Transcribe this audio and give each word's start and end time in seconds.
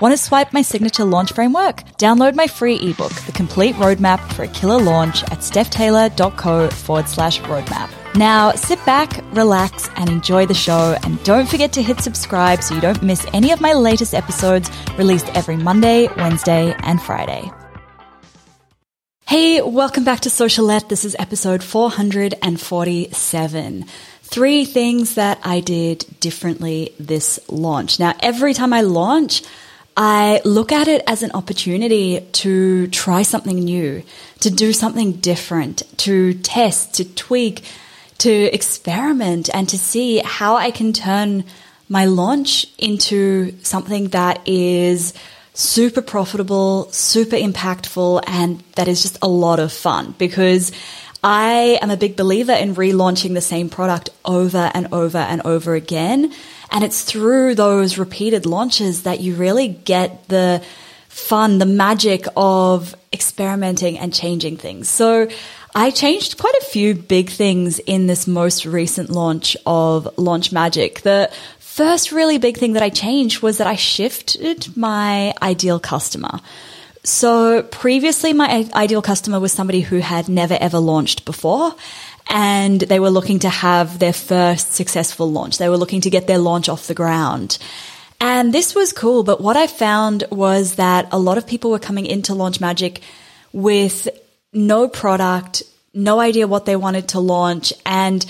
Want 0.00 0.16
to 0.16 0.18
swipe 0.18 0.54
my 0.54 0.62
signature 0.62 1.04
launch 1.04 1.34
framework? 1.34 1.82
Download 1.98 2.34
my 2.34 2.46
free 2.46 2.76
ebook, 2.76 3.12
The 3.12 3.32
Complete 3.32 3.74
Roadmap 3.74 4.32
for 4.32 4.44
a 4.44 4.48
Killer 4.48 4.80
Launch 4.80 5.22
at 5.24 5.40
stephtaylor.co 5.40 6.70
forward 6.70 7.06
slash 7.06 7.38
roadmap. 7.42 7.90
Now 8.14 8.52
sit 8.52 8.82
back, 8.86 9.22
relax, 9.34 9.90
and 9.96 10.08
enjoy 10.08 10.46
the 10.46 10.54
show. 10.54 10.96
And 11.02 11.22
don't 11.22 11.46
forget 11.46 11.74
to 11.74 11.82
hit 11.82 12.00
subscribe 12.00 12.62
so 12.62 12.74
you 12.74 12.80
don't 12.80 13.02
miss 13.02 13.26
any 13.34 13.52
of 13.52 13.60
my 13.60 13.74
latest 13.74 14.14
episodes 14.14 14.70
released 14.96 15.28
every 15.36 15.58
Monday, 15.58 16.08
Wednesday, 16.16 16.74
and 16.78 17.02
Friday. 17.02 17.50
Hey, 19.26 19.60
welcome 19.60 20.04
back 20.04 20.20
to 20.20 20.30
Socialette. 20.30 20.88
This 20.88 21.04
is 21.04 21.14
episode 21.18 21.62
447. 21.62 23.84
Three 24.22 24.64
things 24.64 25.16
that 25.16 25.38
I 25.44 25.60
did 25.60 26.06
differently 26.20 26.94
this 26.98 27.38
launch. 27.50 28.00
Now, 28.00 28.14
every 28.20 28.54
time 28.54 28.72
I 28.72 28.80
launch, 28.80 29.42
I 29.96 30.40
look 30.44 30.72
at 30.72 30.88
it 30.88 31.02
as 31.06 31.22
an 31.22 31.32
opportunity 31.32 32.20
to 32.20 32.86
try 32.88 33.22
something 33.22 33.58
new, 33.58 34.02
to 34.40 34.50
do 34.50 34.72
something 34.72 35.12
different, 35.12 35.82
to 35.98 36.34
test, 36.34 36.94
to 36.94 37.04
tweak, 37.04 37.64
to 38.18 38.30
experiment 38.30 39.50
and 39.52 39.68
to 39.68 39.78
see 39.78 40.18
how 40.18 40.56
I 40.56 40.70
can 40.70 40.92
turn 40.92 41.44
my 41.88 42.04
launch 42.04 42.66
into 42.78 43.54
something 43.62 44.08
that 44.08 44.46
is 44.46 45.12
super 45.54 46.02
profitable, 46.02 46.90
super 46.92 47.36
impactful, 47.36 48.22
and 48.26 48.62
that 48.76 48.88
is 48.88 49.02
just 49.02 49.18
a 49.22 49.28
lot 49.28 49.58
of 49.58 49.72
fun 49.72 50.14
because 50.18 50.70
I 51.22 51.78
am 51.82 51.90
a 51.90 51.96
big 51.96 52.16
believer 52.16 52.52
in 52.52 52.74
relaunching 52.74 53.34
the 53.34 53.40
same 53.40 53.68
product 53.68 54.10
over 54.24 54.70
and 54.72 54.92
over 54.92 55.18
and 55.18 55.42
over 55.44 55.74
again. 55.74 56.32
And 56.70 56.84
it's 56.84 57.02
through 57.02 57.56
those 57.56 57.98
repeated 57.98 58.46
launches 58.46 59.02
that 59.02 59.20
you 59.20 59.34
really 59.34 59.68
get 59.68 60.28
the 60.28 60.62
fun, 61.08 61.58
the 61.58 61.66
magic 61.66 62.26
of 62.36 62.94
experimenting 63.12 63.98
and 63.98 64.14
changing 64.14 64.56
things. 64.56 64.88
So 64.88 65.28
I 65.74 65.90
changed 65.90 66.38
quite 66.38 66.54
a 66.60 66.64
few 66.64 66.94
big 66.94 67.30
things 67.30 67.78
in 67.80 68.06
this 68.06 68.26
most 68.26 68.64
recent 68.66 69.10
launch 69.10 69.56
of 69.66 70.08
Launch 70.18 70.52
Magic. 70.52 71.02
The 71.02 71.30
first 71.58 72.12
really 72.12 72.38
big 72.38 72.56
thing 72.56 72.74
that 72.74 72.82
I 72.82 72.90
changed 72.90 73.42
was 73.42 73.58
that 73.58 73.66
I 73.66 73.76
shifted 73.76 74.76
my 74.76 75.34
ideal 75.42 75.80
customer. 75.80 76.40
So 77.02 77.62
previously, 77.62 78.32
my 78.32 78.68
ideal 78.74 79.00
customer 79.00 79.40
was 79.40 79.52
somebody 79.52 79.80
who 79.80 79.98
had 79.98 80.28
never 80.28 80.56
ever 80.60 80.78
launched 80.78 81.24
before 81.24 81.74
and 82.30 82.80
they 82.80 83.00
were 83.00 83.10
looking 83.10 83.40
to 83.40 83.48
have 83.48 83.98
their 83.98 84.12
first 84.12 84.72
successful 84.72 85.30
launch. 85.30 85.58
They 85.58 85.68
were 85.68 85.76
looking 85.76 86.00
to 86.02 86.10
get 86.10 86.28
their 86.28 86.38
launch 86.38 86.68
off 86.68 86.86
the 86.86 86.94
ground. 86.94 87.58
And 88.20 88.54
this 88.54 88.74
was 88.74 88.92
cool, 88.92 89.24
but 89.24 89.40
what 89.40 89.56
I 89.56 89.66
found 89.66 90.24
was 90.30 90.76
that 90.76 91.08
a 91.10 91.18
lot 91.18 91.38
of 91.38 91.46
people 91.46 91.70
were 91.70 91.78
coming 91.78 92.06
into 92.06 92.34
Launch 92.34 92.60
Magic 92.60 93.02
with 93.52 94.08
no 94.52 94.88
product, 94.88 95.62
no 95.92 96.20
idea 96.20 96.46
what 96.46 96.66
they 96.66 96.76
wanted 96.76 97.08
to 97.08 97.20
launch. 97.20 97.72
And 97.84 98.24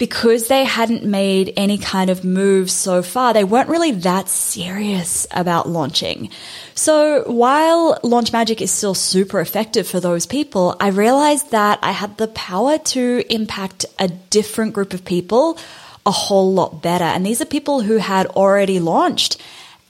because 0.00 0.48
they 0.48 0.64
hadn't 0.64 1.04
made 1.04 1.52
any 1.58 1.76
kind 1.76 2.08
of 2.08 2.24
moves 2.24 2.72
so 2.72 3.02
far, 3.02 3.34
they 3.34 3.44
weren't 3.44 3.68
really 3.68 3.92
that 3.92 4.30
serious 4.30 5.26
about 5.30 5.68
launching. 5.68 6.30
So 6.74 7.24
while 7.30 7.98
Launch 8.02 8.32
Magic 8.32 8.62
is 8.62 8.70
still 8.70 8.94
super 8.94 9.40
effective 9.40 9.86
for 9.86 10.00
those 10.00 10.24
people, 10.24 10.74
I 10.80 10.88
realized 10.88 11.50
that 11.50 11.80
I 11.82 11.92
had 11.92 12.16
the 12.16 12.28
power 12.28 12.78
to 12.78 13.22
impact 13.28 13.84
a 13.98 14.08
different 14.08 14.72
group 14.72 14.94
of 14.94 15.04
people 15.04 15.58
a 16.06 16.10
whole 16.10 16.54
lot 16.54 16.82
better. 16.82 17.04
And 17.04 17.26
these 17.26 17.42
are 17.42 17.44
people 17.44 17.82
who 17.82 17.98
had 17.98 18.26
already 18.28 18.80
launched 18.80 19.36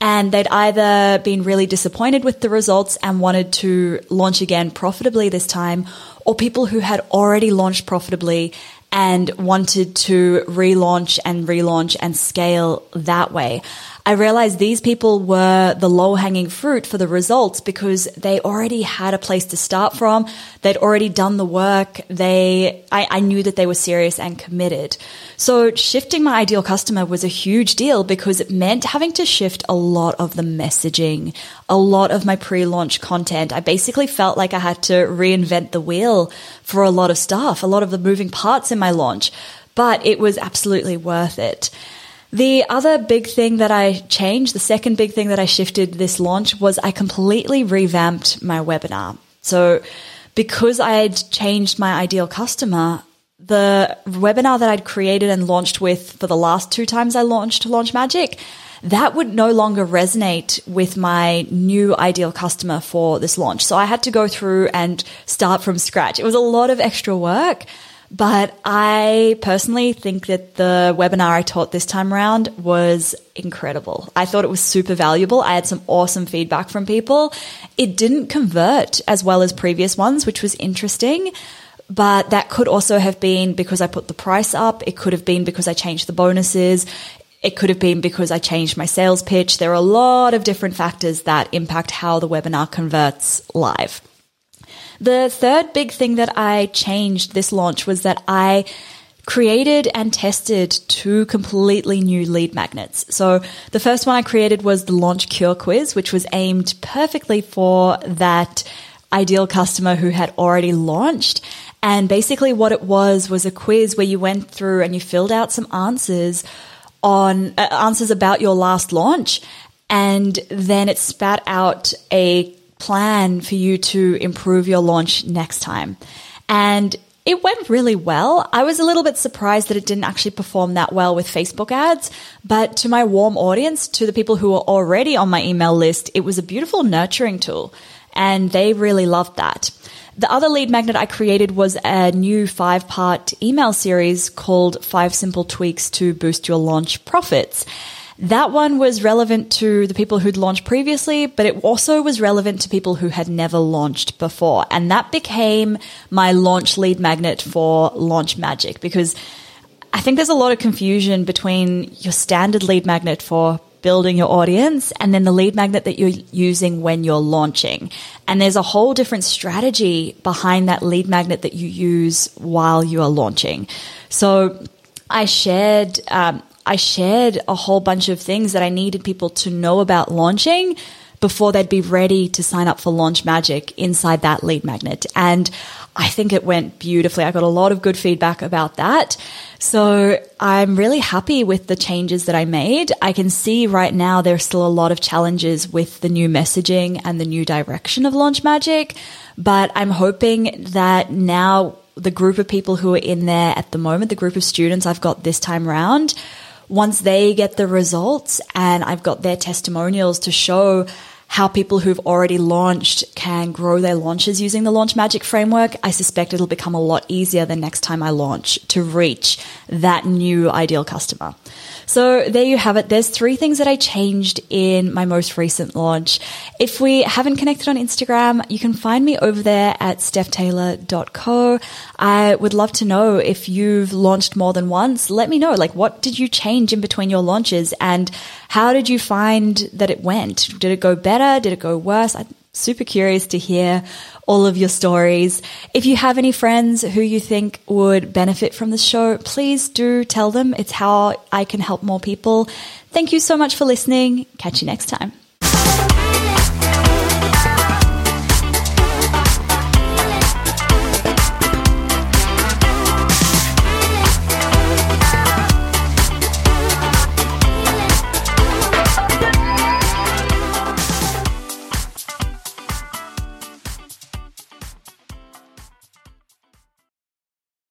and 0.01 0.31
they'd 0.33 0.47
either 0.47 1.23
been 1.23 1.43
really 1.43 1.67
disappointed 1.67 2.25
with 2.25 2.41
the 2.41 2.49
results 2.49 2.97
and 3.01 3.21
wanted 3.21 3.53
to 3.53 4.01
launch 4.09 4.41
again 4.41 4.71
profitably 4.71 5.29
this 5.29 5.45
time, 5.47 5.85
or 6.25 6.35
people 6.35 6.65
who 6.65 6.79
had 6.79 6.99
already 7.11 7.51
launched 7.51 7.85
profitably 7.85 8.51
and 8.91 9.29
wanted 9.37 9.95
to 9.95 10.43
relaunch 10.47 11.19
and 11.23 11.47
relaunch 11.47 11.95
and 11.99 12.15
scale 12.15 12.83
that 12.93 13.31
way. 13.31 13.61
I 14.03 14.13
realized 14.13 14.57
these 14.57 14.81
people 14.81 15.19
were 15.19 15.75
the 15.75 15.89
low 15.89 16.15
hanging 16.15 16.49
fruit 16.49 16.87
for 16.87 16.97
the 16.97 17.07
results 17.07 17.61
because 17.61 18.05
they 18.17 18.39
already 18.39 18.81
had 18.81 19.13
a 19.13 19.19
place 19.19 19.45
to 19.45 19.57
start 19.57 19.95
from. 19.95 20.27
They'd 20.63 20.77
already 20.77 21.07
done 21.07 21.37
the 21.37 21.45
work. 21.45 22.01
They, 22.07 22.83
I, 22.91 23.07
I, 23.11 23.19
knew 23.19 23.43
that 23.43 23.55
they 23.55 23.67
were 23.67 23.75
serious 23.75 24.17
and 24.17 24.39
committed. 24.39 24.97
So 25.37 25.75
shifting 25.75 26.23
my 26.23 26.39
ideal 26.39 26.63
customer 26.63 27.05
was 27.05 27.23
a 27.23 27.27
huge 27.27 27.75
deal 27.75 28.03
because 28.03 28.39
it 28.39 28.49
meant 28.49 28.85
having 28.85 29.13
to 29.13 29.25
shift 29.25 29.63
a 29.69 29.75
lot 29.75 30.15
of 30.15 30.35
the 30.35 30.41
messaging, 30.41 31.35
a 31.69 31.77
lot 31.77 32.09
of 32.09 32.25
my 32.25 32.35
pre-launch 32.37 33.01
content. 33.01 33.53
I 33.53 33.59
basically 33.59 34.07
felt 34.07 34.35
like 34.35 34.55
I 34.55 34.59
had 34.59 34.81
to 34.83 34.93
reinvent 34.93 35.71
the 35.71 35.81
wheel 35.81 36.31
for 36.63 36.81
a 36.81 36.89
lot 36.89 37.11
of 37.11 37.19
stuff, 37.19 37.61
a 37.61 37.67
lot 37.67 37.83
of 37.83 37.91
the 37.91 37.99
moving 37.99 38.29
parts 38.29 38.71
in 38.71 38.79
my 38.79 38.89
launch, 38.89 39.31
but 39.75 40.03
it 40.07 40.17
was 40.17 40.39
absolutely 40.39 40.97
worth 40.97 41.37
it. 41.37 41.69
The 42.33 42.63
other 42.69 42.97
big 42.97 43.27
thing 43.27 43.57
that 43.57 43.71
I 43.71 43.93
changed, 44.07 44.55
the 44.55 44.59
second 44.59 44.95
big 44.95 45.11
thing 45.13 45.27
that 45.27 45.39
I 45.39 45.45
shifted 45.45 45.95
this 45.95 46.19
launch 46.19 46.59
was 46.59 46.79
I 46.79 46.91
completely 46.91 47.63
revamped 47.63 48.41
my 48.41 48.59
webinar. 48.59 49.17
So 49.41 49.81
because 50.33 50.79
I 50.79 50.91
had 50.91 51.15
changed 51.29 51.77
my 51.77 51.93
ideal 51.93 52.27
customer, 52.27 53.03
the 53.37 53.97
webinar 54.05 54.59
that 54.59 54.69
I'd 54.69 54.85
created 54.85 55.29
and 55.29 55.47
launched 55.47 55.81
with 55.81 56.13
for 56.13 56.27
the 56.27 56.37
last 56.37 56.71
two 56.71 56.85
times 56.85 57.15
I 57.17 57.23
launched 57.23 57.65
Launch 57.65 57.93
Magic, 57.93 58.39
that 58.83 59.13
would 59.13 59.33
no 59.33 59.51
longer 59.51 59.85
resonate 59.85 60.65
with 60.67 60.95
my 60.95 61.45
new 61.51 61.95
ideal 61.97 62.31
customer 62.31 62.79
for 62.79 63.19
this 63.19 63.37
launch. 63.37 63.65
So 63.65 63.75
I 63.75 63.85
had 63.85 64.03
to 64.03 64.11
go 64.11 64.27
through 64.27 64.69
and 64.73 65.03
start 65.25 65.61
from 65.61 65.77
scratch. 65.77 66.19
It 66.19 66.23
was 66.23 66.35
a 66.35 66.39
lot 66.39 66.69
of 66.69 66.79
extra 66.79 67.15
work, 67.17 67.65
but 68.11 68.59
I 68.65 69.37
personally 69.41 69.93
think 69.93 70.27
that 70.27 70.55
the 70.55 70.93
webinar 70.97 71.29
I 71.29 71.43
taught 71.43 71.71
this 71.71 71.85
time 71.85 72.13
around 72.13 72.49
was 72.57 73.15
incredible. 73.35 74.11
I 74.17 74.25
thought 74.25 74.43
it 74.43 74.49
was 74.49 74.59
super 74.59 74.95
valuable. 74.95 75.41
I 75.41 75.55
had 75.55 75.65
some 75.65 75.81
awesome 75.87 76.25
feedback 76.25 76.69
from 76.69 76.85
people. 76.85 77.33
It 77.77 77.95
didn't 77.95 78.27
convert 78.27 78.99
as 79.07 79.23
well 79.23 79.41
as 79.41 79.53
previous 79.53 79.97
ones, 79.97 80.25
which 80.25 80.41
was 80.41 80.55
interesting. 80.55 81.31
But 81.89 82.31
that 82.31 82.49
could 82.49 82.67
also 82.67 82.99
have 82.99 83.19
been 83.21 83.53
because 83.53 83.79
I 83.79 83.87
put 83.87 84.09
the 84.09 84.13
price 84.13 84.53
up. 84.53 84.83
It 84.85 84.97
could 84.97 85.13
have 85.13 85.25
been 85.25 85.45
because 85.45 85.69
I 85.69 85.73
changed 85.73 86.07
the 86.07 86.13
bonuses. 86.13 86.85
It 87.41 87.55
could 87.55 87.69
have 87.69 87.79
been 87.79 88.01
because 88.01 88.29
I 88.29 88.39
changed 88.39 88.77
my 88.77 88.85
sales 88.85 89.23
pitch. 89.23 89.57
There 89.57 89.71
are 89.71 89.73
a 89.73 89.81
lot 89.81 90.33
of 90.33 90.43
different 90.43 90.75
factors 90.75 91.23
that 91.23 91.53
impact 91.53 91.91
how 91.91 92.19
the 92.19 92.29
webinar 92.29 92.69
converts 92.69 93.41
live. 93.55 94.01
The 95.01 95.31
third 95.31 95.73
big 95.73 95.91
thing 95.91 96.15
that 96.15 96.37
I 96.37 96.67
changed 96.67 97.33
this 97.33 97.51
launch 97.51 97.87
was 97.87 98.03
that 98.03 98.21
I 98.27 98.65
created 99.25 99.87
and 99.95 100.13
tested 100.13 100.71
two 100.87 101.25
completely 101.25 102.01
new 102.01 102.25
lead 102.27 102.53
magnets. 102.53 103.05
So 103.15 103.41
the 103.71 103.79
first 103.79 104.05
one 104.05 104.15
I 104.15 104.21
created 104.21 104.61
was 104.61 104.85
the 104.85 104.93
launch 104.93 105.27
cure 105.27 105.55
quiz, 105.55 105.95
which 105.95 106.13
was 106.13 106.27
aimed 106.33 106.75
perfectly 106.81 107.41
for 107.41 107.97
that 108.05 108.63
ideal 109.11 109.47
customer 109.47 109.95
who 109.95 110.11
had 110.11 110.35
already 110.37 110.71
launched. 110.71 111.41
And 111.81 112.07
basically 112.07 112.53
what 112.53 112.71
it 112.71 112.83
was 112.83 113.27
was 113.27 113.43
a 113.43 113.51
quiz 113.51 113.97
where 113.97 114.05
you 114.05 114.19
went 114.19 114.51
through 114.51 114.83
and 114.83 114.93
you 114.93 115.01
filled 115.01 115.31
out 115.31 115.51
some 115.51 115.67
answers 115.73 116.43
on 117.01 117.55
uh, 117.57 117.67
answers 117.71 118.11
about 118.11 118.39
your 118.39 118.53
last 118.53 118.93
launch 118.93 119.41
and 119.89 120.39
then 120.49 120.87
it 120.89 120.99
spat 120.99 121.41
out 121.47 121.91
a 122.13 122.55
plan 122.81 123.41
for 123.41 123.53
you 123.53 123.77
to 123.77 124.17
improve 124.19 124.67
your 124.67 124.79
launch 124.79 125.23
next 125.25 125.59
time. 125.59 125.97
And 126.49 126.95
it 127.25 127.43
went 127.43 127.69
really 127.69 127.95
well. 127.95 128.49
I 128.51 128.63
was 128.63 128.79
a 128.79 128.83
little 128.83 129.03
bit 129.03 129.17
surprised 129.17 129.67
that 129.67 129.77
it 129.77 129.85
didn't 129.85 130.05
actually 130.05 130.31
perform 130.31 130.73
that 130.73 130.91
well 130.91 131.13
with 131.13 131.27
Facebook 131.27 131.71
ads, 131.71 132.09
but 132.43 132.77
to 132.77 132.89
my 132.89 133.03
warm 133.03 133.37
audience, 133.37 133.87
to 133.89 134.07
the 134.07 134.13
people 134.13 134.35
who 134.35 134.51
were 134.51 134.67
already 134.75 135.15
on 135.15 135.29
my 135.29 135.43
email 135.43 135.75
list, 135.75 136.09
it 136.15 136.21
was 136.21 136.39
a 136.39 136.43
beautiful 136.43 136.81
nurturing 136.81 137.37
tool 137.37 137.71
and 138.13 138.51
they 138.51 138.73
really 138.73 139.05
loved 139.05 139.37
that. 139.37 139.69
The 140.17 140.31
other 140.31 140.49
lead 140.49 140.71
magnet 140.71 140.95
I 140.95 141.05
created 141.05 141.51
was 141.51 141.77
a 141.85 142.11
new 142.11 142.47
five 142.47 142.87
part 142.87 143.33
email 143.41 143.73
series 143.73 144.29
called 144.29 144.83
Five 144.83 145.13
Simple 145.13 145.43
Tweaks 145.43 145.91
to 145.91 146.15
Boost 146.15 146.47
Your 146.47 146.57
Launch 146.57 147.05
Profits. 147.05 147.65
That 148.21 148.51
one 148.51 148.77
was 148.77 149.03
relevant 149.03 149.51
to 149.53 149.87
the 149.87 149.95
people 149.95 150.19
who'd 150.19 150.37
launched 150.37 150.63
previously, 150.63 151.25
but 151.25 151.47
it 151.47 151.63
also 151.63 152.03
was 152.03 152.21
relevant 152.21 152.61
to 152.61 152.69
people 152.69 152.93
who 152.93 153.07
had 153.07 153.27
never 153.27 153.57
launched 153.57 154.19
before. 154.19 154.63
And 154.69 154.91
that 154.91 155.11
became 155.11 155.79
my 156.11 156.31
launch 156.31 156.77
lead 156.77 156.99
magnet 156.99 157.41
for 157.41 157.89
Launch 157.95 158.37
Magic 158.37 158.79
because 158.79 159.15
I 159.91 160.01
think 160.01 160.17
there's 160.17 160.29
a 160.29 160.35
lot 160.35 160.51
of 160.51 160.59
confusion 160.59 161.23
between 161.23 161.95
your 161.97 162.13
standard 162.13 162.61
lead 162.61 162.85
magnet 162.85 163.23
for 163.23 163.59
building 163.81 164.17
your 164.17 164.29
audience 164.29 164.91
and 164.99 165.11
then 165.11 165.23
the 165.23 165.31
lead 165.31 165.55
magnet 165.55 165.85
that 165.85 165.97
you're 165.97 166.09
using 166.31 166.83
when 166.83 167.03
you're 167.03 167.15
launching. 167.17 167.89
And 168.27 168.39
there's 168.39 168.55
a 168.55 168.61
whole 168.61 168.93
different 168.93 169.23
strategy 169.23 170.15
behind 170.21 170.69
that 170.69 170.83
lead 170.83 171.07
magnet 171.07 171.41
that 171.41 171.53
you 171.53 171.67
use 171.67 172.31
while 172.35 172.83
you 172.83 173.01
are 173.01 173.09
launching. 173.09 173.67
So 174.09 174.63
I 175.09 175.25
shared, 175.25 175.99
um, 176.09 176.43
I 176.65 176.75
shared 176.75 177.39
a 177.47 177.55
whole 177.55 177.79
bunch 177.79 178.09
of 178.09 178.19
things 178.19 178.53
that 178.53 178.63
I 178.63 178.69
needed 178.69 179.03
people 179.03 179.29
to 179.29 179.49
know 179.49 179.79
about 179.79 180.11
launching 180.11 180.75
before 181.19 181.51
they'd 181.51 181.69
be 181.69 181.81
ready 181.81 182.27
to 182.29 182.43
sign 182.43 182.67
up 182.67 182.79
for 182.79 182.91
Launch 182.91 183.23
Magic 183.23 183.77
inside 183.77 184.23
that 184.23 184.43
lead 184.43 184.63
magnet. 184.63 185.05
And 185.15 185.49
I 185.95 186.07
think 186.07 186.33
it 186.33 186.43
went 186.43 186.79
beautifully. 186.79 187.23
I 187.23 187.31
got 187.31 187.43
a 187.43 187.47
lot 187.47 187.71
of 187.71 187.81
good 187.81 187.97
feedback 187.97 188.41
about 188.41 188.77
that. 188.77 189.17
So 189.59 190.23
I'm 190.39 190.75
really 190.75 190.99
happy 190.99 191.43
with 191.43 191.67
the 191.67 191.75
changes 191.75 192.25
that 192.25 192.35
I 192.35 192.45
made. 192.45 192.91
I 193.01 193.13
can 193.13 193.29
see 193.29 193.67
right 193.67 193.93
now 193.93 194.21
there's 194.21 194.43
still 194.43 194.65
a 194.65 194.69
lot 194.69 194.91
of 194.91 194.99
challenges 194.99 195.71
with 195.71 196.01
the 196.01 196.09
new 196.09 196.27
messaging 196.27 197.01
and 197.05 197.19
the 197.19 197.25
new 197.25 197.45
direction 197.45 198.05
of 198.05 198.15
Launch 198.15 198.43
Magic, 198.43 198.95
but 199.37 199.71
I'm 199.75 199.91
hoping 199.91 200.63
that 200.71 201.11
now 201.11 201.77
the 201.95 202.11
group 202.11 202.37
of 202.37 202.47
people 202.47 202.77
who 202.77 202.95
are 202.95 202.99
in 202.99 203.25
there 203.25 203.53
at 203.55 203.71
the 203.71 203.77
moment, 203.77 204.09
the 204.09 204.15
group 204.15 204.35
of 204.35 204.43
students 204.43 204.85
I've 204.85 205.01
got 205.01 205.23
this 205.23 205.39
time 205.39 205.67
round, 205.67 206.13
once 206.71 207.01
they 207.01 207.33
get 207.33 207.57
the 207.57 207.67
results 207.67 208.39
and 208.55 208.81
I've 208.81 209.03
got 209.03 209.21
their 209.21 209.35
testimonials 209.35 210.19
to 210.19 210.31
show 210.31 210.87
how 211.27 211.49
people 211.49 211.79
who've 211.79 211.99
already 211.99 212.37
launched 212.37 213.03
can 213.21 213.51
grow 213.51 213.79
their 213.79 213.93
launches 213.93 214.41
using 214.41 214.63
the 214.63 214.71
Launch 214.71 214.95
Magic 214.95 215.23
framework, 215.23 215.75
I 215.83 215.91
suspect 215.91 216.33
it'll 216.33 216.47
become 216.47 216.73
a 216.73 216.81
lot 216.81 217.05
easier 217.07 217.45
the 217.45 217.55
next 217.55 217.81
time 217.81 218.01
I 218.01 218.09
launch 218.09 218.57
to 218.69 218.81
reach 218.81 219.37
that 219.69 220.05
new 220.05 220.49
ideal 220.49 220.83
customer. 220.83 221.35
So 221.85 222.27
there 222.27 222.43
you 222.43 222.57
have 222.57 222.77
it. 222.77 222.89
There's 222.89 223.09
three 223.09 223.35
things 223.35 223.59
that 223.59 223.67
I 223.67 223.75
changed 223.75 224.39
in 224.49 224.91
my 224.91 225.05
most 225.05 225.37
recent 225.37 225.75
launch. 225.75 226.19
If 226.59 226.81
we 226.81 227.03
haven't 227.03 227.35
connected 227.35 227.67
on 227.67 227.75
Instagram, 227.75 228.43
you 228.49 228.57
can 228.57 228.73
find 228.73 229.05
me 229.05 229.19
over 229.19 229.43
there 229.43 229.75
at 229.79 229.99
stephtaylor.co. 229.99 231.59
I 231.99 232.35
would 232.35 232.55
love 232.55 232.71
to 232.71 232.85
know 232.85 233.17
if 233.17 233.47
you've 233.47 233.93
launched 233.93 234.35
more 234.35 234.51
than 234.51 234.67
once. 234.67 235.11
Let 235.11 235.29
me 235.29 235.37
know, 235.37 235.51
like, 235.51 235.75
what 235.75 236.01
did 236.01 236.17
you 236.17 236.27
change 236.27 236.73
in 236.73 236.81
between 236.81 237.11
your 237.11 237.21
launches 237.21 237.71
and 237.79 238.09
how 238.47 238.73
did 238.73 238.89
you 238.89 238.97
find 238.97 239.69
that 239.73 239.91
it 239.91 240.01
went? 240.01 240.57
Did 240.57 240.71
it 240.71 240.79
go 240.79 240.95
better? 240.95 241.39
Did 241.39 241.53
it 241.53 241.59
go 241.59 241.77
worse? 241.77 242.15
I'm 242.15 242.25
super 242.53 242.83
curious 242.83 243.27
to 243.27 243.37
hear 243.37 243.83
all 244.27 244.45
of 244.45 244.57
your 244.57 244.69
stories. 244.69 245.41
If 245.73 245.85
you 245.85 245.95
have 245.95 246.17
any 246.17 246.31
friends 246.31 246.81
who 246.81 247.01
you 247.01 247.19
think 247.19 247.61
would 247.67 248.13
benefit 248.13 248.53
from 248.53 248.71
the 248.71 248.77
show, 248.77 249.17
please 249.17 249.69
do 249.69 250.03
tell 250.03 250.31
them. 250.31 250.53
It's 250.57 250.71
how 250.71 251.21
I 251.31 251.45
can 251.45 251.59
help 251.61 251.81
more 251.81 251.99
people. 251.99 252.45
Thank 252.89 253.13
you 253.13 253.19
so 253.19 253.37
much 253.37 253.55
for 253.55 253.65
listening. 253.65 254.25
Catch 254.37 254.61
you 254.61 254.65
next 254.65 254.87
time. 254.87 255.13